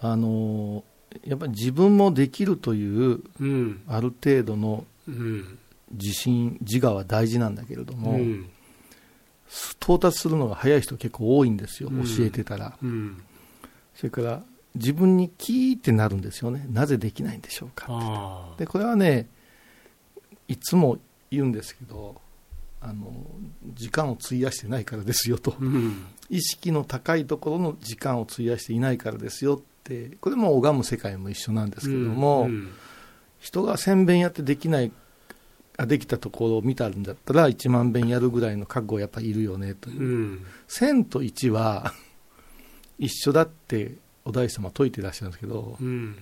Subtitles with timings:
[0.00, 0.84] あの
[1.24, 3.82] やっぱり自分もできるといううん。
[3.88, 5.58] ある程度のうん。
[5.92, 8.50] 自信自我は大事なんだけれども、うん。
[9.80, 12.04] 到達するのが早い人結構多いんですよ、うん。
[12.04, 12.76] 教えてたら。
[12.82, 13.22] うん。
[13.94, 14.42] それから
[14.74, 16.66] 自分にキーってなるんですよね。
[16.70, 17.86] なぜできないんでしょうか。
[17.88, 18.58] ああ。
[18.58, 19.28] でこれはね
[20.46, 20.98] いつも
[21.30, 22.20] 言うんですけど
[22.80, 23.12] あの
[23.74, 25.56] 時間を費やしてないからですよと。
[25.58, 26.04] うん。
[26.30, 29.62] 意識の高いところの時間を費やしていないからですよ
[29.94, 32.68] ってこれも拝む世界も一緒なんですけども、うん
[33.40, 34.90] 人が1000遍やってできない
[35.76, 40.02] あできたところを見たんだったら1万遍やるぐらいの覚悟やっぱいるよねという。
[40.02, 40.46] う、ん。
[40.66, 41.94] 1000と1は
[42.98, 46.16] 一緒だってお大師様は説いてらっしゃるんですけどうん。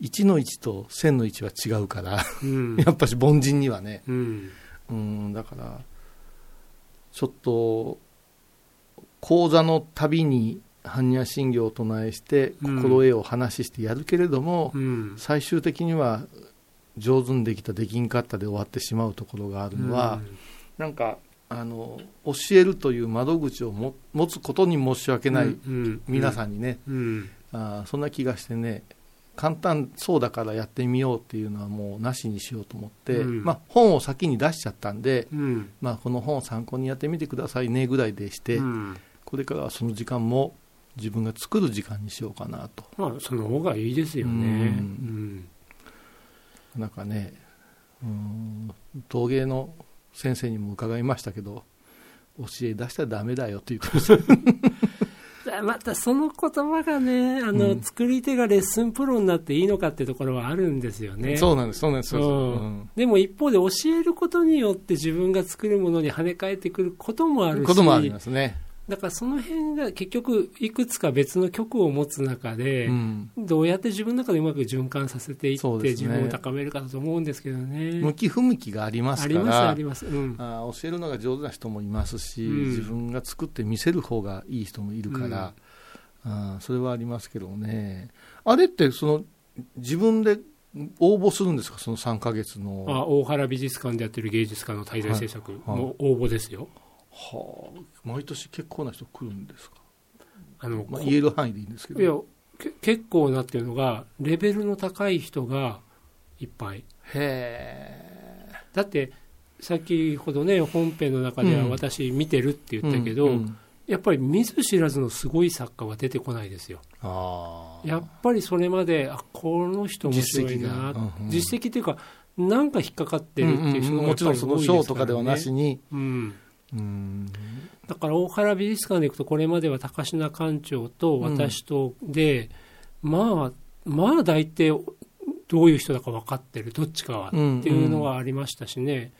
[0.00, 2.76] 1の1と1000の1は違うからうん。
[2.80, 4.02] やっぱし凡人にはね。
[4.08, 4.50] うん。
[4.88, 5.82] うんだから
[7.12, 7.98] ちょっと
[9.20, 12.82] 講座のたびに般若心経を唱えしてうん。
[12.82, 15.14] 心得を話してやるけれども、うん。
[15.16, 16.22] 最終的には
[16.98, 20.20] 上手にできたできんかったで終わってしまうところがあるのは、
[20.78, 25.56] なんかあの教えるという窓口をも持つことに申し訳ない、
[26.06, 27.30] 皆さんんにね、うん。
[27.52, 28.82] あーそんな気がしてね
[29.36, 33.44] 簡単そうだからやってみようっていうのはもうなしにしようと思って、うん。
[33.44, 35.70] まあ、本を先に出しちゃったんで、うん。
[35.80, 38.96] まあ、この本を参考にやってみてくださいねぐらいでして、うん。
[39.24, 40.54] これからはその時間も
[40.96, 42.84] 自分が作る時間にしようかなと。
[42.96, 44.44] まあその方がいいですよね。
[44.44, 45.48] ううん。
[46.76, 47.34] なんかね
[48.02, 48.70] うん
[49.08, 49.74] 陶芸の
[50.12, 51.64] 先生にも伺いましたけど
[52.38, 54.18] 教え出したらダメだよっていうことです。
[55.62, 57.80] またその言葉がねあの、うん。
[57.80, 61.36] 作り手がレッスンプロになっていいのかってところはあるんですよね。
[61.36, 62.16] そうなんですそうなんです
[62.96, 68.56] でも一方で教えることによって自分が作るものに跳ね返ってくることもあるしこともありますね、
[68.92, 78.00] だからその辺が結局いくつか別の曲を持つ中で、うん、どうやって自分の中でうまく循環させていって、自分を高めるかだと思うんですけどね。
[78.00, 80.04] 向き不向きがありますありますからあります。
[80.04, 80.36] うん。
[80.38, 82.68] あー教えるのが上手な人もいますし、うん。
[82.68, 85.54] 自分が作って見せる方がいい人もいるから、
[86.24, 88.10] あーそれはありますけどね。
[88.44, 89.24] あれってその
[89.78, 90.38] 自分で
[91.00, 91.78] 応募するんですか？
[91.78, 92.84] その3ヶ月の。
[92.88, 95.78] あ大原美術館でやってる芸術家の滞在制作はい。
[95.78, 96.68] の応募ですよ。
[96.74, 97.80] はあ。
[98.04, 99.76] 毎年結構な人来るんですか、
[100.60, 102.00] あのまあ、言える範囲でいいんですけど。
[102.00, 102.12] いや
[102.58, 105.80] け結構なっていうのがレベルの高い人が
[106.38, 106.84] いっぱい。
[107.14, 109.12] へだって
[109.60, 111.70] 先ほどね本編の中ではうん。
[111.70, 113.56] 私見てるってえ言ったけど、うんうん。
[113.86, 116.80] やっぱり見ず知らずのすごい作家は出てこないですよ。
[117.00, 117.88] あー。
[117.88, 120.60] やっぱりそれまであこの人面白いな。
[120.60, 120.90] 実績が。
[120.90, 121.30] うんうん。
[121.30, 121.98] 実績っていうか
[122.38, 124.06] なんか引っかかってるっていう人うんうん。
[124.06, 126.34] もちろんその賞とかではなしに、うんうん
[127.86, 132.48] だから大原美術館で行くとこれまでは高階館長と私とで、
[133.02, 134.70] まあまあ大体
[135.48, 139.12] どういう人だか分かってるどっちかはってうんいうのはありましたしね、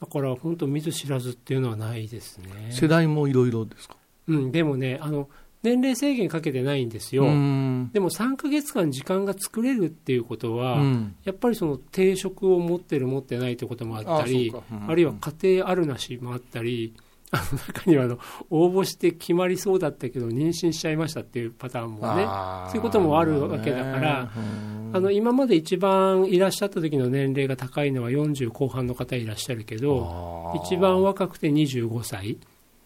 [0.00, 3.96] だから本当見ず知らずっていうのはないですね、世代もいろいろですか？
[4.26, 5.28] うん、でもねあの
[5.62, 7.90] 年齢制限かけてないんですよ、うん。
[7.92, 11.14] でも3ヶ月間時間が作れるっていうことは、うん。
[11.24, 14.90] やっぱりその定職を持ってる持ってないってこともあったりあそうん。
[14.90, 16.94] あるいは家庭あるなしもあったり
[17.34, 18.18] あの中にはあの
[18.50, 22.26] 応募して決まりそうだったけど妊娠しちゃいましたっていうパターンもね
[22.68, 32.36] そういうこともあるわけだからうんあの今まで一番いらっしゃった時の年齢が高いのは40後半の方いらっしゃるけど一番若くて25歳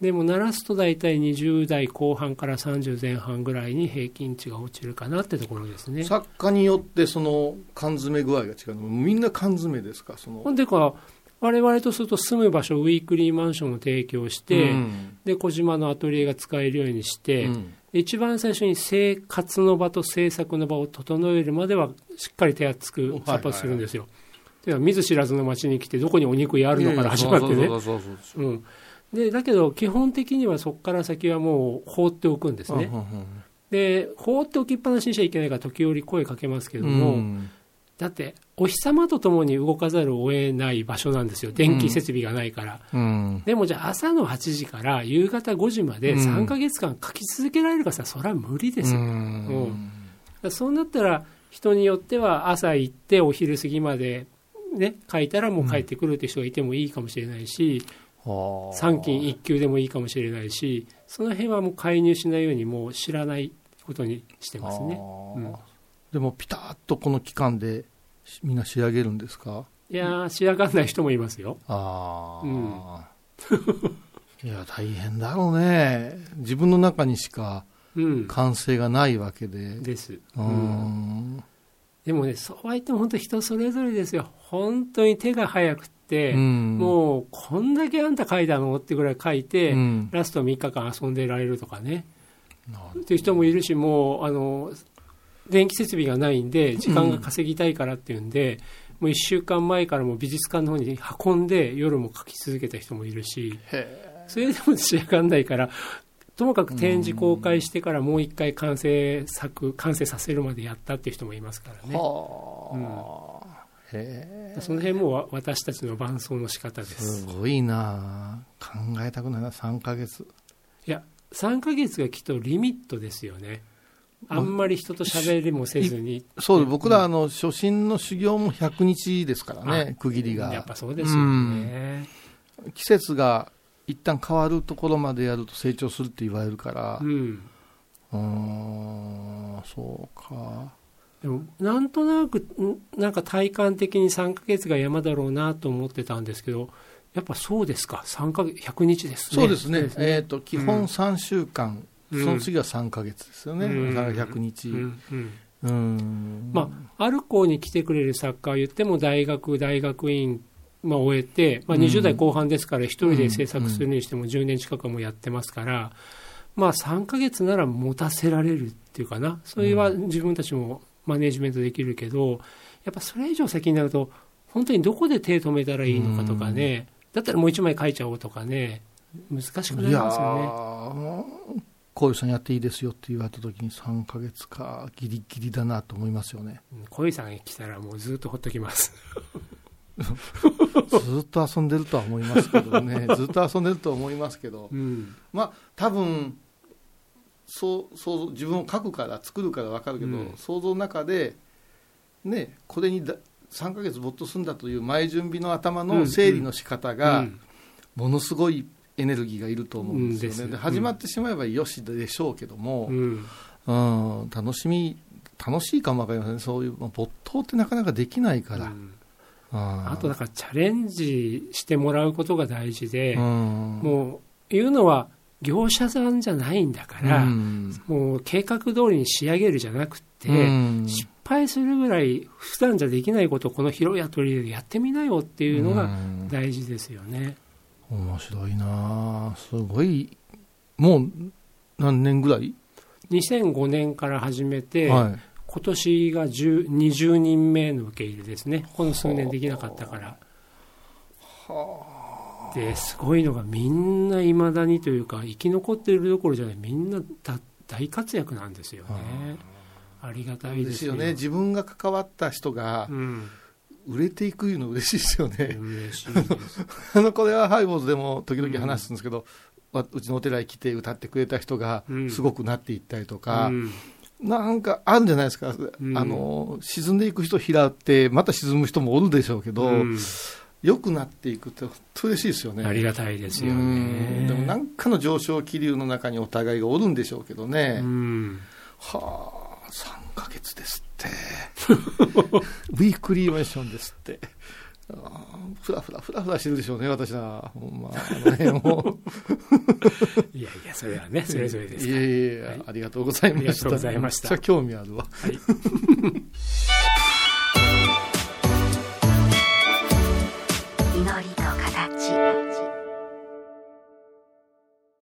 [0.01, 6.05] でも鳴らすと大体20代後半から30前半ぐらいに平均値が落ちるかなってところですね。
[6.05, 10.19] 作家によってその缶詰具合が違うのみんな缶詰ですか？
[10.19, 10.95] そのほんでか
[11.41, 24.07] 我々とすると住む場所ウィークリーマンションを提供して、うんで小島のアトリエが使えるようにして、うん一番最初に生活の場と制作の場を整えるまではしっかり手厚くサポートするんですよ。
[24.67, 27.71] では見ず知らずの町に来てどこにお肉屋あるのから始まってね。
[29.13, 32.91] でだけど基本的にはそこから先はもう放っておくんですね。
[32.93, 33.05] うん
[33.71, 37.51] で放っておきっぱなしにしちゃいけないから時折声かけますけどうんも、うん。
[37.99, 41.51] だってお日様と共に動かざるを得ない場所なんですよ。
[41.51, 42.81] 電気設備がないから。
[42.93, 43.43] うん。
[43.45, 46.19] でもじゃあ朝の8時から夕方5時までうん。
[46.21, 49.01] 3ヶ月間書き続けられるかさ、それは無理ですよ。
[49.01, 49.91] うん。
[50.49, 54.27] そうなったら人によっては朝行ってお昼過ぎまで
[54.77, 57.85] ね、書いたらもう帰ってくるって人がいてもいいかもしれないし、
[58.27, 63.53] はあ三金一級でもいいかもしれないし、その辺はもう介入しないようにもう知らない
[63.85, 64.99] ことにしてますね。
[65.37, 65.55] うん
[66.13, 67.85] でもピタッとこの期間で
[68.25, 69.65] しみんな仕上げるんですか？
[69.91, 71.59] いやー、仕上がんない人もいますよ。
[71.69, 72.81] ああ、うん
[74.43, 77.65] いや大変だろうね自分の中にしか
[78.29, 79.77] 完成がないわけで。
[79.81, 80.19] です。
[80.37, 81.43] うん
[82.05, 84.29] でもね、そうは言っても本当人それぞれですよ。
[84.37, 85.91] 本当に手が早く
[86.33, 92.07] うんもうこんだけあんた書いたのってぐらい書いて、うんラスト3日間遊んでられるとかね。
[92.99, 94.73] っていう人もいるし、もう、あの、
[95.49, 98.59] 電気設備がないんで、時間が稼ぎたいからっていうんで、
[99.01, 105.71] もう1週間前からもう美術館の方に運んで夜も書き続けた人もいるし、へそれでも仕上がんないから、
[106.37, 111.89] ともかく展示公開してからもう一回完成作、完成させるまでやったっていう人もいますからえ。
[111.89, 111.97] ね。
[111.97, 112.77] はあ。
[112.77, 113.36] へえ。
[114.61, 117.27] その辺もわ私たちの伴奏の仕方ですす。
[117.27, 118.69] ごいな考
[119.01, 120.27] えたくないな、3ヶ月。
[120.87, 121.03] いや、
[121.33, 123.63] 3ヶ月がきっとリミットですよね。
[124.29, 126.25] あんまり人と喋りもせずに。
[126.39, 130.53] そうで、僕ら、あの、初心の修行も100日ですからね、区切りが。
[130.53, 132.09] やっぱそうですよね。
[132.75, 133.53] 季節が
[133.87, 137.43] 一旦変わるところまでやると成長するって言われるからう、ん。
[138.13, 140.73] うーん、そうか。
[141.23, 146.69] でもなんとなくんなんか体感的に3ヶ月が山だろうなと思ってたんですけど
[147.17, 148.03] やっぱそうですか。
[148.05, 149.43] 3ヶ月100日ですね。
[149.43, 149.89] そうですね。
[149.97, 151.83] えっ、と、基本3週間、
[152.13, 152.25] うん。
[152.25, 153.67] その次は3ヶ月ですよね。
[153.67, 153.95] うん。
[153.95, 154.69] だから100日。
[154.69, 155.33] ううん。
[155.63, 155.97] うん。
[155.97, 156.51] ん。
[156.53, 160.45] まあある校に来てくれる作家は言っても大学大学院
[160.83, 165.91] まあ、終えて、まあ、うん20代後半ですから一人で制作するにしても10年近くもやってますから、
[166.55, 169.41] まあ、3ヶ月なら持たせられるっていうかな。
[169.43, 172.41] それは自分たちもマネジメントできるけど
[172.85, 174.11] やっぱそれ以上先になると
[174.49, 178.83] 本当にどこで手止めたらいいのかとかね、だったらもう一枚書いちゃおうとかね。
[179.31, 181.63] 難しくなりますよね。
[181.95, 186.61] こういうさんやっていいですよって言われた時に3ヶ月かギリギリだなと思いますよね。
[186.73, 188.93] うん小井さんが来たらもうずっとほっときます。
[189.97, 193.07] ずっと遊んでるとは思いますけどね。
[193.17, 194.69] ずっと遊んでるとは思いますけど。
[194.71, 195.15] うん。
[195.33, 196.39] まあ多分
[197.47, 200.35] そう想像自分を書くから作るから分かるけど、うん。
[200.37, 201.37] 想像の中で
[202.25, 203.15] ねこれにだ
[203.53, 207.41] 3ヶ月没頭するんだという前準備の頭の整理の仕方が、うん。
[207.95, 208.67] ものすごい
[208.99, 213.27] エネルギーがいると思うんですよね、うんで始まってしまえばよしでしょうけども、うん。
[213.67, 213.73] う
[214.25, 214.31] ん。
[214.31, 214.97] 楽しみ
[215.45, 216.41] 楽しいかもわかりませんね。
[216.41, 218.93] そういう、まあ、没頭ってなかなかできないから、うん。
[219.53, 223.81] ああとだからチャレンジしてもらうことが大事で、うん。
[223.83, 224.19] もう
[224.49, 225.09] 言うのは
[225.43, 227.81] 業者さんじゃないんだから、うん。
[227.87, 230.85] もう計画通りに仕上げるじゃなくて、うん。
[230.89, 236.29] 失敗するぐらい普段じゃできないことをこの広いアトリエでやってみなよっていうのがうん。
[236.29, 237.37] 大事ですよね。
[237.91, 238.67] 面白いな。
[239.33, 240.17] あすごい。
[240.79, 241.11] もう
[241.79, 242.55] 何年ぐらい、
[243.11, 245.19] 2005年から始めて、はい。
[245.47, 248.67] 今年が10 20人目の受け入れですね。
[248.75, 250.17] この数年できなかったから。
[252.57, 257.39] ですごいのがみんないまだにというか生き残っているどころじゃないみんなだ
[257.69, 259.37] 大活躍なんですよね。
[260.01, 260.13] あ。
[260.13, 261.13] りがたいでですすよよね。
[261.13, 263.29] 自分が関わった人がうん、
[263.87, 266.67] 売れていくの嬉しいですよね、嬉しいです。
[266.95, 269.27] あのこれはハイボーズでも時々話すんですけど、
[269.73, 272.11] わうちのお寺に来て歌ってくれた人がうん。
[272.11, 273.71] すごくなっていったりとか、うん。
[274.21, 275.99] なんかあるんじゃないですか、ん。
[275.99, 279.99] あの沈んでいく人拾って、また沈む人もおるでしょうけど、うん
[280.63, 282.65] 良くなっていくって、本当嬉しいですよね。
[282.65, 284.29] ありがたいですようんね。
[284.29, 288.41] でもなんかの上昇気流の中にお互いがおるんでしょうけどね、うん
[288.79, 291.09] はあ、3ヶ月ですって、
[292.73, 294.19] ウィークリーマンションですって、
[294.89, 297.93] あーふらふらふらふらしてるでしょうね、私は、ほんまあ
[298.25, 298.99] の辺も
[300.33, 301.91] いやいや、それはね、それぞれですい。
[301.91, 303.51] やいやはいありがとうございました。
[303.51, 305.07] ありがとうございました興味あるわ。
[305.11, 305.39] はい